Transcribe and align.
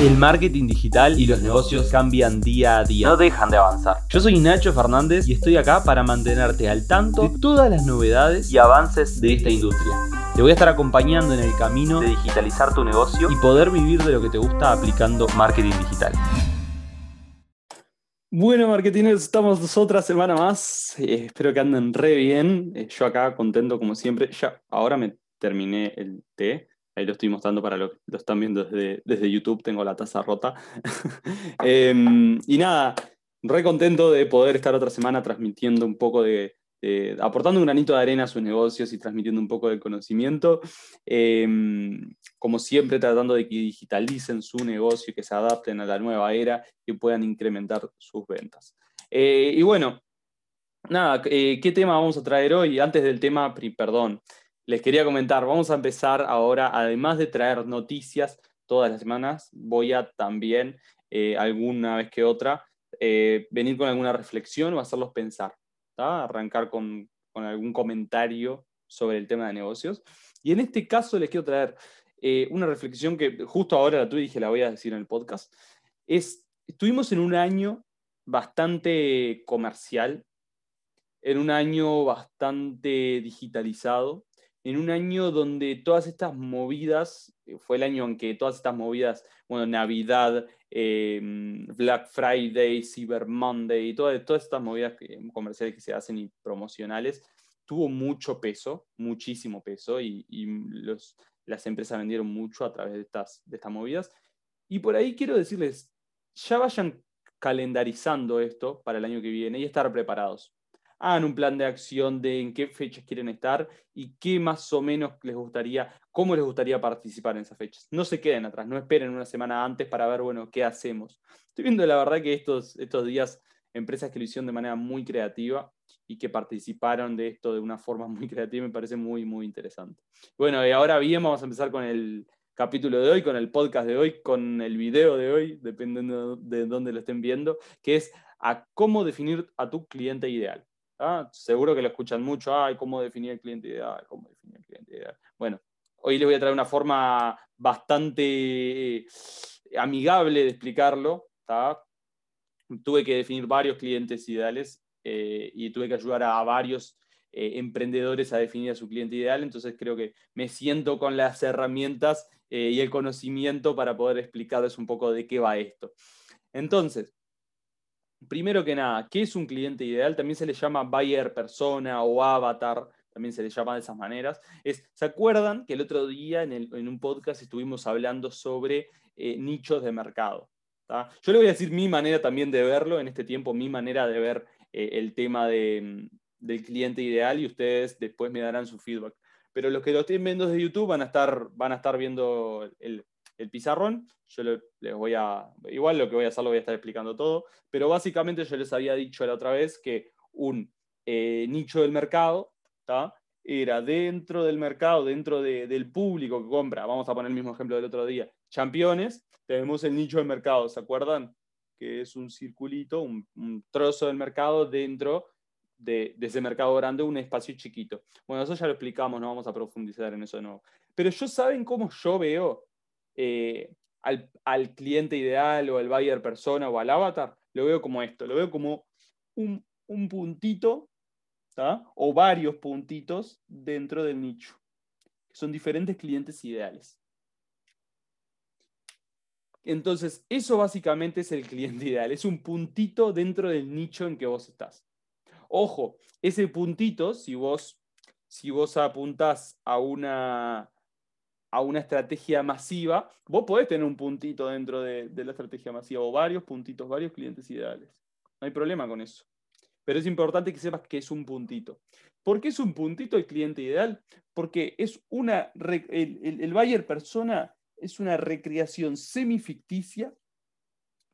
El 0.00 0.16
marketing 0.16 0.68
digital 0.68 1.18
y 1.18 1.26
los 1.26 1.42
negocios 1.42 1.90
cambian 1.90 2.40
día 2.40 2.78
a 2.78 2.84
día. 2.84 3.08
No 3.08 3.16
dejan 3.16 3.50
de 3.50 3.56
avanzar. 3.56 3.96
Yo 4.08 4.20
soy 4.20 4.38
Nacho 4.38 4.72
Fernández 4.72 5.26
y 5.26 5.32
estoy 5.32 5.56
acá 5.56 5.82
para 5.82 6.04
mantenerte 6.04 6.68
al 6.68 6.86
tanto 6.86 7.22
de 7.22 7.30
todas 7.40 7.68
las 7.68 7.84
novedades 7.84 8.52
Y 8.52 8.58
avances 8.58 9.20
de 9.20 9.32
esta 9.32 9.50
industria. 9.50 9.92
Te 10.36 10.42
voy 10.42 10.52
a 10.52 10.54
estar 10.54 10.68
acompañando 10.68 11.34
en 11.34 11.40
el 11.40 11.52
camino 11.56 12.00
de 12.00 12.10
digitalizar 12.10 12.72
tu 12.72 12.84
negocio 12.84 13.28
y 13.28 13.34
poder 13.42 13.70
vivir 13.70 14.00
de 14.04 14.12
lo 14.12 14.22
que 14.22 14.30
te 14.30 14.38
gusta 14.38 14.70
aplicando 14.70 15.26
marketing 15.36 15.72
digital. 15.80 16.12
Bueno, 18.30 18.68
marketeers, 18.68 19.24
estamos 19.24 19.76
otra 19.76 20.00
semana 20.00 20.36
más. 20.36 20.94
Eh, 21.00 21.24
espero 21.26 21.52
que 21.52 21.58
anden 21.58 21.92
re 21.92 22.14
bien. 22.14 22.70
Eh, 22.76 22.86
yo 22.88 23.04
acá 23.04 23.34
contento 23.34 23.80
como 23.80 23.96
siempre. 23.96 24.30
Ya, 24.30 24.62
ahora 24.70 24.96
me 24.96 25.16
terminé 25.40 25.92
el 25.96 26.22
té. 26.36 26.68
Ahí 26.98 27.06
lo 27.06 27.12
estoy 27.12 27.28
mostrando 27.28 27.62
para 27.62 27.76
los 27.76 27.92
que 27.92 27.98
lo 28.06 28.18
están 28.18 28.40
viendo 28.40 28.64
desde, 28.64 29.02
desde 29.04 29.30
YouTube. 29.30 29.62
Tengo 29.62 29.84
la 29.84 29.94
taza 29.94 30.20
rota. 30.22 30.54
Em, 31.64 32.40
y 32.46 32.58
nada, 32.58 32.96
re 33.42 33.62
contento 33.62 34.10
de 34.10 34.26
poder 34.26 34.56
estar 34.56 34.74
otra 34.74 34.90
semana 34.90 35.22
transmitiendo 35.22 35.86
un 35.86 35.96
poco 35.96 36.22
de, 36.22 36.56
aportando 37.20 37.60
un 37.60 37.66
granito 37.66 37.92
de 37.92 38.00
arena 38.00 38.24
a 38.24 38.26
sus 38.26 38.42
negocios 38.42 38.92
y 38.92 38.98
transmitiendo 38.98 39.40
un 39.40 39.46
poco 39.46 39.68
de 39.68 39.78
conocimiento. 39.78 40.60
Em, 41.06 42.14
como 42.36 42.58
siempre, 42.58 42.98
tratando 42.98 43.34
de 43.34 43.48
que 43.48 43.54
digitalicen 43.54 44.42
su 44.42 44.64
negocio, 44.64 45.14
que 45.14 45.22
se 45.22 45.36
adapten 45.36 45.80
a 45.80 45.86
la 45.86 46.00
nueva 46.00 46.34
era 46.34 46.64
y 46.84 46.94
puedan 46.94 47.22
incrementar 47.22 47.88
sus 47.96 48.26
ventas. 48.26 48.76
Eh, 49.08 49.52
y 49.54 49.62
bueno, 49.62 50.00
nada, 50.88 51.22
eh, 51.26 51.60
¿qué 51.62 51.70
tema 51.70 51.92
vamos 51.92 52.16
a 52.16 52.24
traer 52.24 52.54
hoy? 52.54 52.80
Antes 52.80 53.04
del 53.04 53.20
tema, 53.20 53.54
perdón, 53.54 54.20
les 54.68 54.82
quería 54.82 55.02
comentar, 55.02 55.46
vamos 55.46 55.70
a 55.70 55.76
empezar 55.76 56.20
ahora, 56.20 56.70
además 56.74 57.16
de 57.16 57.26
traer 57.26 57.66
noticias 57.66 58.38
todas 58.66 58.90
las 58.90 59.00
semanas, 59.00 59.48
voy 59.50 59.94
a 59.94 60.10
también, 60.10 60.78
eh, 61.08 61.38
alguna 61.38 61.96
vez 61.96 62.10
que 62.10 62.22
otra, 62.22 62.66
eh, 63.00 63.48
venir 63.50 63.78
con 63.78 63.88
alguna 63.88 64.12
reflexión 64.12 64.74
o 64.74 64.78
hacerlos 64.78 65.12
pensar, 65.14 65.54
arrancar 65.96 66.68
con, 66.68 67.08
algún 67.32 67.72
comentario 67.72 68.66
sobre 68.86 69.16
el 69.16 69.26
tema 69.26 69.46
de 69.46 69.54
negocios. 69.54 70.02
Y 70.42 70.52
en 70.52 70.60
este 70.60 70.86
caso 70.86 71.18
les 71.18 71.30
quiero 71.30 71.44
traer 71.44 71.74
eh, 72.20 72.46
una 72.50 72.66
reflexión 72.66 73.16
que 73.16 73.42
justo 73.46 73.74
ahora 73.74 74.00
la 74.00 74.08
tuve 74.08 74.20
y 74.20 74.24
dije 74.24 74.38
la 74.38 74.50
voy 74.50 74.60
a 74.60 74.70
decir 74.70 74.92
en 74.92 74.98
el 74.98 75.06
podcast. 75.06 75.50
Es, 76.06 76.46
estuvimos 76.66 77.10
en 77.12 77.20
un 77.20 77.34
año 77.34 77.86
bastante 78.26 79.44
comercial, 79.46 80.26
en 81.22 81.38
un 81.38 81.48
año 81.48 82.04
bastante 82.04 83.22
digitalizado, 83.22 84.26
en 84.68 84.76
un 84.76 84.90
año 84.90 85.30
donde 85.30 85.76
todas 85.76 86.06
estas 86.06 86.36
movidas, 86.36 87.34
eh, 87.46 87.56
fue 87.58 87.78
el 87.78 87.84
año 87.84 88.04
en 88.04 88.18
que 88.18 88.34
todas 88.34 88.56
estas 88.56 88.76
movidas, 88.76 89.24
bueno, 89.48 89.64
Navidad, 89.64 90.46
eh, 90.70 91.20
Black 91.74 92.08
Friday, 92.08 92.82
Cyber 92.82 93.26
Monday, 93.26 93.94
todas, 93.94 94.22
todas 94.26 94.42
estas 94.42 94.60
movidas 94.60 94.92
comerciales 95.32 95.74
que 95.74 95.80
se 95.80 95.94
hacen 95.94 96.18
y 96.18 96.30
promocionales, 96.42 97.24
tuvo 97.64 97.88
mucho 97.88 98.42
peso, 98.42 98.86
muchísimo 98.98 99.62
peso, 99.62 100.02
y, 100.02 100.26
y 100.28 100.44
los, 100.44 101.16
las 101.46 101.66
empresas 101.66 101.98
vendieron 101.98 102.26
mucho 102.26 102.66
a 102.66 102.72
través 102.72 102.92
de 102.92 103.00
estas, 103.00 103.40
de 103.46 103.56
estas 103.56 103.72
movidas. 103.72 104.10
Y 104.68 104.80
por 104.80 104.96
ahí 104.96 105.16
quiero 105.16 105.34
decirles, 105.34 105.90
ya 106.34 106.58
vayan 106.58 107.02
calendarizando 107.38 108.38
esto 108.38 108.82
para 108.82 108.98
el 108.98 109.06
año 109.06 109.22
que 109.22 109.30
viene 109.30 109.60
y 109.60 109.64
estar 109.64 109.90
preparados. 109.90 110.52
Hagan 110.98 111.24
un 111.24 111.34
plan 111.34 111.56
de 111.56 111.64
acción 111.64 112.20
de 112.20 112.40
en 112.40 112.52
qué 112.52 112.66
fechas 112.68 113.04
quieren 113.04 113.28
estar 113.28 113.68
y 113.94 114.14
qué 114.18 114.40
más 114.40 114.72
o 114.72 114.82
menos 114.82 115.12
les 115.22 115.36
gustaría, 115.36 115.92
cómo 116.10 116.34
les 116.34 116.44
gustaría 116.44 116.80
participar 116.80 117.36
en 117.36 117.42
esas 117.42 117.56
fechas. 117.56 117.86
No 117.90 118.04
se 118.04 118.20
queden 118.20 118.46
atrás, 118.46 118.66
no 118.66 118.76
esperen 118.76 119.10
una 119.10 119.24
semana 119.24 119.64
antes 119.64 119.86
para 119.86 120.06
ver, 120.06 120.22
bueno, 120.22 120.50
qué 120.50 120.64
hacemos. 120.64 121.20
Estoy 121.48 121.64
viendo 121.64 121.86
la 121.86 121.96
verdad 121.96 122.22
que 122.22 122.32
estos, 122.32 122.76
estos 122.78 123.06
días 123.06 123.40
empresas 123.74 124.10
que 124.10 124.18
lo 124.18 124.24
hicieron 124.24 124.46
de 124.46 124.52
manera 124.52 124.74
muy 124.74 125.04
creativa 125.04 125.72
y 126.06 126.18
que 126.18 126.28
participaron 126.28 127.16
de 127.16 127.28
esto 127.28 127.52
de 127.52 127.60
una 127.60 127.78
forma 127.78 128.06
muy 128.08 128.28
creativa 128.28 128.66
me 128.66 128.72
parece 128.72 128.96
muy, 128.96 129.24
muy 129.24 129.46
interesante. 129.46 130.02
Bueno, 130.36 130.66
y 130.66 130.70
ahora 130.70 130.98
bien, 130.98 131.22
vamos 131.22 131.40
a 131.40 131.44
empezar 131.44 131.70
con 131.70 131.84
el 131.84 132.26
capítulo 132.54 133.00
de 133.00 133.10
hoy, 133.10 133.22
con 133.22 133.36
el 133.36 133.50
podcast 133.50 133.86
de 133.86 133.96
hoy, 133.96 134.20
con 134.22 134.60
el 134.60 134.76
video 134.76 135.16
de 135.16 135.30
hoy, 135.30 135.58
dependiendo 135.62 136.34
de 136.36 136.66
dónde 136.66 136.92
lo 136.92 136.98
estén 136.98 137.20
viendo, 137.20 137.58
que 137.82 137.96
es 137.96 138.12
a 138.40 138.66
cómo 138.74 139.04
definir 139.04 139.48
a 139.56 139.70
tu 139.70 139.86
cliente 139.86 140.28
ideal. 140.28 140.64
¿Ah? 140.98 141.28
Seguro 141.32 141.74
que 141.74 141.82
lo 141.82 141.88
escuchan 141.88 142.22
mucho, 142.22 142.56
ay, 142.56 142.76
cómo 142.76 143.00
definir 143.00 143.32
el 143.32 143.40
cliente 143.40 143.68
ideal, 143.68 144.04
cómo 144.08 144.28
definir 144.28 144.58
el 144.58 144.64
cliente 144.64 144.96
ideal. 144.96 145.18
Bueno, 145.38 145.60
hoy 145.96 146.18
les 146.18 146.26
voy 146.26 146.34
a 146.34 146.38
traer 146.38 146.52
una 146.52 146.64
forma 146.64 147.38
bastante 147.56 148.96
eh, 148.96 149.06
amigable 149.76 150.44
de 150.44 150.50
explicarlo. 150.50 151.28
Tuve 152.84 153.04
que 153.04 153.16
definir 153.16 153.46
varios 153.46 153.78
clientes 153.78 154.28
ideales 154.28 154.84
eh, 155.04 155.50
y 155.54 155.70
tuve 155.70 155.88
que 155.88 155.94
ayudar 155.94 156.22
a, 156.22 156.42
varios 156.42 156.98
eh, 157.32 157.52
emprendedores 157.54 158.32
a 158.32 158.38
definir 158.38 158.72
a 158.72 158.74
su 158.74 158.88
cliente 158.88 159.16
ideal, 159.16 159.42
entonces 159.42 159.74
creo 159.78 159.96
que 159.96 160.14
me 160.34 160.48
siento 160.48 160.98
con 160.98 161.16
las 161.16 161.42
herramientas 161.42 162.28
y 162.50 162.80
el 162.80 162.88
conocimiento 162.88 163.76
para 163.76 163.94
poder 163.94 164.16
explicarles 164.16 164.78
un 164.78 164.86
poco 164.86 165.12
de 165.12 165.26
qué 165.26 165.38
va 165.38 165.58
esto. 165.58 165.92
Entonces, 166.54 167.17
primero 168.26 168.64
que 168.64 168.74
nada, 168.74 169.06
¿qué 169.10 169.22
es 169.22 169.36
un 169.36 169.46
cliente 169.46 169.84
ideal? 169.84 170.16
También 170.16 170.36
se 170.36 170.46
le 170.46 170.52
llama 170.52 170.82
buyer 170.82 171.32
persona 171.32 172.02
o 172.02 172.22
avatar, 172.22 172.88
también 173.12 173.32
se 173.32 173.42
le 173.42 173.50
llama 173.50 173.74
de 173.74 173.80
esas 173.80 173.96
maneras. 173.96 174.40
Es, 174.64 174.88
¿Se 174.94 175.04
acuerdan 175.04 175.64
que 175.66 175.74
el 175.74 175.80
otro 175.80 176.06
día 176.06 176.42
en, 176.42 176.88
un 176.88 176.98
podcast 177.00 177.42
estuvimos 177.42 177.86
hablando 177.86 178.30
sobre 178.30 178.88
eh, 179.16 179.36
nichos 179.38 179.82
de 179.82 179.92
mercado? 179.92 180.48
Yo 181.22 181.32
le 181.32 181.38
voy 181.38 181.46
a 181.48 181.50
decir 181.50 181.70
mi 181.70 181.88
manera 181.88 182.20
también 182.22 182.50
de 182.50 182.62
verlo 182.62 182.98
en 182.98 183.08
este 183.08 183.22
tiempo, 183.24 183.52
mi 183.52 183.68
manera 183.68 184.06
de 184.06 184.18
ver 184.18 184.46
eh, 184.72 184.90
el 184.92 185.14
tema 185.14 185.48
mm, 185.48 186.08
del 186.38 186.64
cliente 186.64 187.02
ideal 187.02 187.38
y 187.38 187.46
ustedes 187.46 187.98
después 187.98 188.32
me 188.32 188.40
darán 188.40 188.66
su 188.66 188.78
feedback. 188.78 189.14
Pero 189.52 189.70
los 189.70 189.82
que 189.82 189.92
lo 189.92 190.00
estén 190.00 190.24
viendo 190.24 190.46
desde 190.46 190.62
YouTube 190.62 190.88
van 190.88 191.02
a 191.02 191.06
estar, 191.06 191.48
van 191.52 191.72
a 191.72 191.76
estar 191.76 191.98
viendo 191.98 192.70
el, 192.78 193.04
el 193.38 193.50
pizarrón. 193.50 194.06
Yo 194.28 194.42
le- 194.42 194.60
les 194.80 194.94
voy 194.94 195.14
a, 195.14 195.48
igual 195.70 195.96
lo 195.98 196.08
que 196.08 196.16
voy 196.16 196.24
a 196.26 196.28
hacer 196.28 196.44
lo 196.44 196.50
voy 196.50 196.56
a 196.58 196.60
estar 196.60 196.74
explicando 196.74 197.16
todo, 197.16 197.46
pero 197.70 197.88
básicamente 197.88 198.44
yo 198.44 198.56
les 198.56 198.72
había 198.72 198.94
dicho 198.94 199.24
la 199.26 199.34
otra 199.34 199.52
vez 199.52 199.80
que 199.82 200.12
un 200.32 200.70
eh, 201.06 201.46
nicho 201.48 201.80
del 201.80 201.92
mercado 201.92 202.52
¿tá? 202.84 203.14
era 203.42 203.80
dentro 203.80 204.44
del 204.44 204.58
mercado, 204.58 205.04
dentro 205.04 205.40
de- 205.40 205.66
del 205.66 205.90
público 205.90 206.42
que 206.42 206.48
compra, 206.50 206.84
vamos 206.84 207.08
a 207.08 207.14
poner 207.14 207.30
el 207.30 207.34
mismo 207.34 207.54
ejemplo 207.54 207.76
del 207.76 207.86
otro 207.86 208.04
día, 208.04 208.30
championes, 208.50 209.26
tenemos 209.46 209.82
el 209.84 209.94
nicho 209.96 210.18
del 210.18 210.26
mercado, 210.26 210.68
¿se 210.68 210.78
acuerdan? 210.80 211.34
Que 211.78 212.02
es 212.02 212.14
un 212.16 212.28
circulito, 212.28 213.00
un, 213.00 213.26
un 213.36 213.64
trozo 213.70 214.08
del 214.08 214.16
mercado 214.16 214.66
dentro 214.66 215.28
de, 215.78 216.14
de 216.18 216.26
ese 216.26 216.40
mercado 216.42 216.74
grande, 216.74 217.02
un 217.02 217.16
espacio 217.16 217.54
chiquito. 217.56 218.02
Bueno, 218.26 218.42
eso 218.42 218.54
ya 218.54 218.66
lo 218.66 218.72
explicamos, 218.72 219.18
no 219.20 219.28
vamos 219.28 219.46
a 219.46 219.54
profundizar 219.54 220.12
en 220.12 220.22
eso 220.24 220.36
de 220.36 220.42
nuevo. 220.42 220.62
Pero 220.94 221.08
yo 221.08 221.26
saben 221.28 221.64
cómo 221.64 221.88
yo 221.88 222.18
veo 222.18 222.64
eh, 223.20 223.74
al, 224.00 224.30
al 224.44 224.76
cliente 224.76 225.16
ideal 225.16 225.68
o 225.70 225.78
al 225.78 225.88
buyer 225.88 226.22
persona 226.22 226.68
o 226.68 226.78
al 226.78 226.88
avatar, 226.88 227.36
lo 227.52 227.64
veo 227.64 227.82
como 227.82 228.00
esto, 228.00 228.28
lo 228.28 228.36
veo 228.36 228.48
como 228.48 228.86
un, 229.34 229.64
un 229.88 230.08
puntito 230.08 230.88
o 231.96 232.12
varios 232.12 232.54
puntitos 232.56 233.42
dentro 233.48 234.04
del 234.04 234.20
nicho, 234.20 234.54
son 235.32 235.50
diferentes 235.50 235.96
clientes 235.96 236.44
ideales. 236.44 237.00
Entonces, 239.64 240.24
eso 240.28 240.58
básicamente 240.58 241.22
es 241.22 241.32
el 241.32 241.44
cliente 241.44 241.88
ideal, 241.88 242.12
es 242.12 242.24
un 242.24 242.40
puntito 242.42 243.12
dentro 243.12 243.48
del 243.48 243.74
nicho 243.74 244.06
en 244.06 244.16
que 244.16 244.26
vos 244.26 244.48
estás. 244.48 244.86
Ojo, 245.48 245.96
ese 246.22 246.46
puntito, 246.46 247.12
si 247.12 247.34
vos, 247.34 247.80
si 248.28 248.50
vos 248.50 248.76
apuntás 248.76 249.60
a 249.64 249.78
una, 249.78 250.70
a 251.50 251.60
una 251.60 251.80
estrategia 251.80 252.42
masiva, 252.42 253.10
vos 253.26 253.44
podés 253.46 253.68
tener 253.68 253.84
un 253.84 253.96
puntito 253.96 254.48
dentro 254.48 254.82
de, 254.82 255.08
la 255.24 255.30
estrategia 255.30 255.72
masiva 255.72 256.02
o 256.02 256.12
varios 256.12 256.42
puntitos, 256.42 256.88
varios 256.88 257.12
clientes 257.12 257.50
ideales. 257.50 257.88
No 258.40 258.46
hay 258.46 258.50
problema 258.50 258.86
con 258.86 259.00
eso. 259.00 259.24
Pero 259.84 259.98
es 259.98 260.06
importante 260.06 260.52
que 260.52 260.58
sepas 260.58 260.82
que 260.86 260.98
es 260.98 261.10
un 261.10 261.24
puntito. 261.24 261.80
¿Por 262.22 262.40
qué 262.40 262.48
es 262.48 262.58
un 262.58 262.74
puntito 262.74 263.16
el 263.16 263.26
cliente 263.26 263.62
ideal? 263.62 264.02
Porque 264.34 264.74
es 264.76 265.02
una, 265.08 265.50
el, 265.88 266.20
el, 266.22 266.40
el 266.42 266.52
buyer 266.52 266.86
persona 266.86 267.54
es 267.76 267.98
una 267.98 268.16
recreación 268.16 268.96
semificticia, 268.96 270.12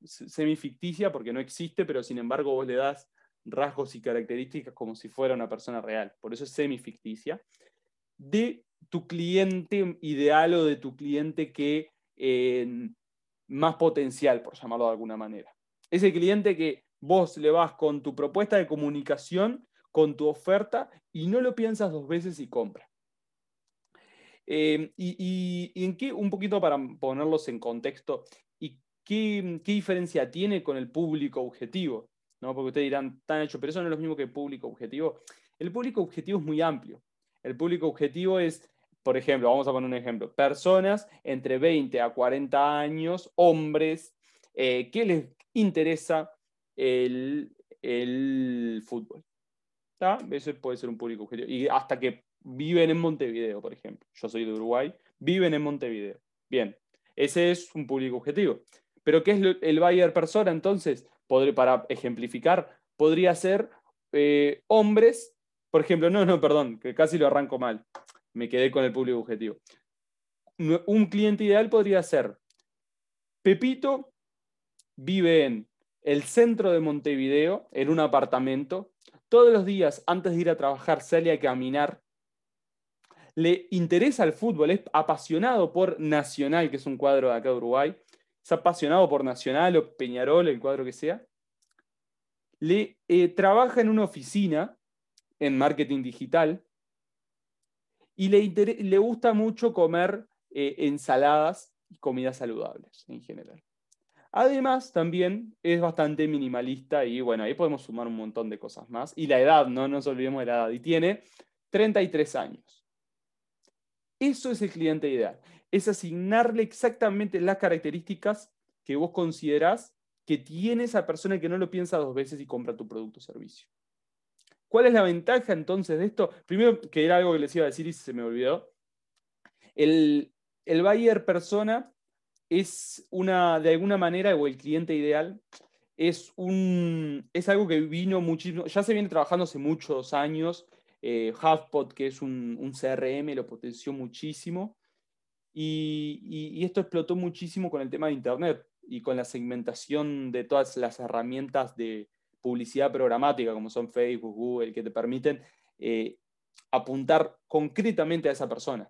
se- 0.03 0.29
semificticia 0.29 1.13
porque 1.13 1.33
no 1.33 1.41
existe, 1.41 1.85
pero 1.85 2.03
sin 2.03 2.19
embargo 2.19 2.53
vos 2.53 2.67
le 2.67 2.75
das 2.75 3.09
rasgos 3.45 3.95
y 3.95 4.01
características 4.01 4.75
como 4.75 4.95
si 4.95 5.09
fuera 5.09 5.35
una 5.35 5.49
persona 5.49 5.81
real. 5.81 6.13
Por 6.21 6.33
eso 6.33 6.45
es 6.45 6.51
semificticia. 6.51 7.41
De 8.17 8.65
tu 8.89 9.07
cliente 9.07 9.99
ideal 10.01 10.55
o 10.55 10.65
de 10.65 10.77
tu 10.77 10.97
cliente 10.97 11.53
que 11.53 11.91
eh, 12.17 12.89
más 13.49 13.77
potencial, 13.77 14.43
por 14.43 14.55
llamarlo 14.55 14.87
de 14.87 14.93
alguna 14.93 15.17
manera. 15.17 15.51
Ese 15.91 16.13
cliente 16.13 16.57
que 16.57 16.85
vos 17.01 17.37
le 17.37 17.51
vas 17.51 17.75
con 17.75 18.03
tu 18.03 18.15
propuesta 18.15 18.57
de 18.57 18.67
comunicación, 18.67 19.67
con 19.91 20.17
tu 20.17 20.27
oferta 20.27 20.91
y 21.13 21.29
no 21.29 21.41
lo 21.41 21.55
piensas 21.55 21.93
dos 21.93 22.09
veces 22.09 22.41
y 22.41 22.49
compra. 22.49 22.89
Eh, 24.47 24.93
y, 24.97 25.73
y- 25.75 25.85
en 25.85 25.97
qué, 25.97 26.13
un 26.13 26.31
poquito 26.31 26.61
para 26.61 26.79
ponerlos 27.01 27.49
en 27.49 27.59
contexto, 27.59 28.25
¿y 28.59 28.79
¿qué, 29.05 29.61
diferencia 29.65 30.31
tiene 30.31 30.63
con 30.63 30.77
el 30.77 30.91
público 30.91 31.41
objetivo? 31.41 32.11
¿No? 32.41 32.55
Porque 32.55 32.69
ustedes 32.69 32.87
dirán, 32.87 33.23
tan 33.25 33.43
hecho, 33.43 33.59
pero 33.61 33.71
eso 33.71 33.81
no 33.81 33.87
es 33.87 33.91
lo 33.91 33.99
mismo 33.99 34.17
que 34.17 34.25
el 34.25 34.33
público 34.33 34.69
objetivo. 34.69 35.21
El 35.59 35.73
público 35.73 36.03
objetivo 36.03 36.39
es 36.39 36.45
muy 36.45 36.61
amplio. 36.61 37.03
El 37.43 37.57
público 37.57 37.87
objetivo 37.87 38.39
es, 38.39 38.69
por 39.05 39.17
ejemplo, 39.19 39.51
vamos 39.51 39.69
a 39.69 39.73
poner 39.73 39.87
un 39.87 39.95
ejemplo, 39.95 40.33
personas 40.35 41.07
entre 41.23 41.59
20 41.59 42.01
a 42.01 42.11
40 42.11 42.81
años, 42.81 43.31
hombres, 43.37 44.17
eh, 44.55 44.91
que 44.91 45.05
les 45.05 45.29
interesa 45.53 46.33
el, 46.75 47.53
fútbol. 48.87 49.23
Ese 50.31 50.55
puede 50.55 50.79
ser 50.79 50.89
un 50.89 50.99
público 50.99 51.25
objetivo. 51.25 51.49
Y 51.49 51.69
hasta 51.69 52.01
que 52.01 52.25
viven 52.41 52.91
en 52.91 52.99
Montevideo, 52.99 53.61
por 53.61 53.73
ejemplo. 53.73 54.09
Yo 54.15 54.29
soy 54.29 54.45
de 54.45 54.53
Uruguay, 54.53 54.93
viven 55.19 55.55
en 55.55 55.63
Montevideo. 55.63 56.19
Bien, 56.51 56.77
ese 57.15 57.51
es 57.51 57.75
un 57.75 57.87
público 57.87 58.17
objetivo. 58.17 58.61
Pero 59.03 59.23
¿qué 59.23 59.33
es 59.33 59.41
el 59.61 59.81
buyer 59.81 60.13
persona 60.13 60.51
entonces? 60.51 61.07
para 61.55 61.85
ejemplificar, 61.89 62.79
podría 62.97 63.35
ser 63.35 63.69
eh, 64.13 64.63
hombres, 64.69 65.35
por 65.71 65.81
ejemplo, 65.81 66.11
no, 66.11 66.25
no, 66.25 66.41
perdón, 66.41 66.79
que 66.79 66.95
casi 66.95 67.19
lo 67.19 67.27
arranco 67.27 67.59
mal, 67.59 67.85
me 68.35 68.49
quedé 68.49 68.71
con 68.71 68.85
el 68.85 68.93
público 68.93 69.19
objetivo. 69.19 69.57
Un 70.87 71.07
cliente 71.07 71.45
ideal 71.45 71.69
podría 71.69 72.03
ser 72.03 72.39
Pepito 73.45 74.15
vive 74.97 75.45
en 75.45 75.69
el 76.03 76.23
centro 76.23 76.73
de 76.73 76.81
Montevideo, 76.81 77.69
en 77.73 77.91
un 77.91 78.01
apartamento, 78.01 78.91
todos 79.29 79.53
los 79.53 79.67
días 79.67 80.03
antes 80.07 80.33
de 80.33 80.41
ir 80.41 80.51
a 80.51 80.57
trabajar 80.57 81.03
sale 81.03 81.31
a 81.31 81.39
caminar. 81.39 82.03
Le 83.35 83.67
interesa 83.71 84.25
el 84.25 84.33
fútbol, 84.33 84.71
es 84.71 84.81
apasionado 84.93 85.73
por 85.73 86.01
Nacional, 86.01 86.71
que 86.71 86.77
es 86.77 86.87
un 86.87 86.97
cuadro 86.97 87.29
de 87.29 87.35
acá 87.35 87.51
de 87.51 87.57
Uruguay, 87.57 87.97
es 88.43 88.53
apasionado 88.53 89.09
por 89.11 89.25
Nacional 89.25 89.77
o 89.77 89.95
Peñarol, 89.95 90.49
el 90.49 90.61
cuadro 90.61 90.85
que 90.85 90.93
sea, 90.93 91.23
le 92.61 92.97
eh, 93.09 93.29
trabaja 93.29 93.83
en 93.83 93.91
una 93.91 94.05
oficina 94.05 94.79
en 95.39 95.59
marketing 95.59 96.03
digital 96.03 96.65
y 98.17 98.29
le, 98.29 98.99
gusta 98.99 99.35
mucho 99.35 99.73
comer 99.73 100.27
eh, 100.51 100.75
ensaladas 100.79 101.75
y 101.89 101.97
comidas 101.97 102.37
saludables 102.37 103.05
en 103.09 103.23
general. 103.23 103.63
Además, 104.31 104.93
también 104.93 105.57
es 105.63 105.81
bastante 105.81 106.27
minimalista 106.27 107.05
y 107.05 107.21
bueno, 107.21 107.45
ahí 107.45 107.55
podemos 107.55 107.83
sumar 107.83 108.09
un 108.09 108.17
montón 108.17 108.51
de 108.51 108.59
cosas 108.59 108.89
más. 108.91 109.13
Y 109.17 109.29
la 109.29 109.41
edad, 109.41 109.69
no 109.69 109.87
nos 109.87 110.07
olvidemos 110.09 110.41
de 110.41 110.47
la 110.47 110.55
edad. 110.55 110.71
Y 110.71 110.81
tiene 110.81 111.23
33 111.71 112.35
años. 112.35 112.85
Eso 114.19 114.51
es 114.51 114.61
el 114.63 114.71
cliente 114.71 115.09
ideal. 115.09 115.39
Es 115.71 115.87
asignarle 115.87 116.63
exactamente 116.63 117.41
las 117.41 117.59
características 117.59 118.53
que 118.85 118.97
vos 118.97 119.11
considerás 119.11 119.95
que 120.27 120.39
tiene 120.39 120.85
esa 120.85 121.07
persona 121.07 121.39
que 121.39 121.49
no 121.49 121.59
lo 121.59 121.71
piensa 121.71 121.99
dos 121.99 122.15
veces 122.15 122.41
y 122.41 122.47
compra 122.47 122.77
tu 122.77 122.89
producto 122.89 123.19
o 123.19 123.23
servicio. 123.23 123.69
¿Cuál 124.75 124.87
es 124.87 124.93
la 124.93 125.05
ventaja 125.05 125.53
entonces 125.53 126.01
de 126.01 126.07
esto? 126.07 126.31
Primero, 126.47 126.81
que 126.81 127.05
era 127.05 127.19
algo 127.19 127.33
que 127.33 127.39
les 127.39 127.55
iba 127.55 127.65
a 127.65 127.67
decir 127.67 127.87
y 127.87 127.93
se 127.93 128.13
me 128.13 128.25
olvidó. 128.25 128.73
El, 129.77 130.35
el 130.65 130.83
buyer 130.83 131.25
persona 131.25 131.95
es 132.49 133.07
una, 133.11 133.61
de 133.61 133.71
alguna 133.71 133.99
manera, 133.99 134.35
o 134.35 134.49
el 134.49 134.57
cliente 134.57 134.93
ideal, 134.93 135.41
es, 135.97 136.33
un, 136.35 137.31
es 137.33 137.49
algo 137.49 137.69
que 137.69 137.83
vino 137.83 138.21
muchísimo, 138.21 138.67
ya 138.67 138.83
se 138.83 138.95
viene 138.95 139.09
trabajando 139.09 139.45
hace 139.45 139.59
muchos 139.59 140.13
años 140.13 140.67
eh, 141.01 141.33
HubSpot, 141.41 141.93
que 141.93 142.09
es 142.09 142.21
un, 142.21 142.73
CRM, 142.73 143.33
lo 143.33 143.47
potenció 143.47 143.93
muchísimo. 143.93 144.77
Y, 145.53 146.65
esto 146.65 146.81
explotó 146.81 147.15
muchísimo 147.15 147.71
con 147.71 147.81
el 147.81 147.91
tema 147.91 148.09
de 148.09 148.15
Internet 148.15 148.67
y 148.83 149.03
con 149.03 149.17
la 149.17 149.25
segmentación 149.25 150.33
de 150.33 150.43
todas 150.43 150.77
las 150.77 150.99
herramientas 150.99 151.77
de 151.77 152.11
publicidad 152.45 152.93
programática, 152.93 153.55
como 153.55 153.71
son 153.71 153.89
Facebook, 153.91 154.35
Google, 154.35 154.75
que 154.75 154.83
te 154.83 154.91
permiten 154.91 155.41
eh, 155.79 156.19
apuntar 156.71 157.35
concretamente 157.49 158.29
a 158.29 158.33
esa 158.33 158.47
persona. 158.47 158.87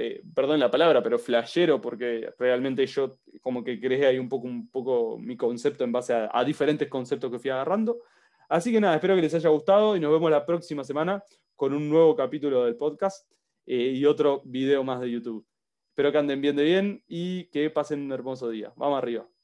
eh, 0.00 0.22
perdón 0.32 0.60
la 0.60 0.70
palabra, 0.70 1.02
pero 1.02 1.18
flashero, 1.18 1.80
porque 1.80 2.32
realmente 2.38 2.86
yo 2.86 3.18
como 3.42 3.64
que 3.64 3.80
creé 3.80 4.06
ahí 4.06 4.18
un 4.20 4.28
poco, 4.28 4.46
un 4.46 4.70
poco 4.70 5.18
mi 5.18 5.36
concepto 5.36 5.82
en 5.82 5.90
base 5.90 6.14
a, 6.14 6.44
diferentes 6.44 6.88
conceptos 6.88 7.32
que 7.32 7.40
fui 7.40 7.50
agarrando. 7.50 7.98
Así 8.48 8.70
que 8.70 8.80
nada, 8.80 8.94
espero 8.94 9.16
que 9.16 9.22
les 9.22 9.34
haya 9.34 9.48
gustado 9.48 9.96
y 9.96 10.00
nos 10.00 10.12
vemos 10.12 10.30
la 10.30 10.46
próxima 10.46 10.84
semana 10.84 11.24
con 11.56 11.74
un 11.74 11.88
nuevo 11.90 12.14
capítulo 12.14 12.64
del 12.64 12.76
podcast 12.76 13.28
eh, 13.66 13.92
y 13.94 14.04
otro 14.04 14.40
video 14.44 14.84
más 14.84 15.00
de 15.00 15.10
YouTube. 15.10 15.44
Espero 15.88 16.12
que 16.12 16.18
anden 16.18 16.40
bien 16.40 16.54
de 16.54 16.62
bien 16.62 17.02
y 17.08 17.46
que 17.46 17.68
pasen 17.68 18.02
un 18.02 18.12
hermoso 18.12 18.48
día. 18.50 18.72
Vamos 18.76 18.98
arriba. 18.98 19.37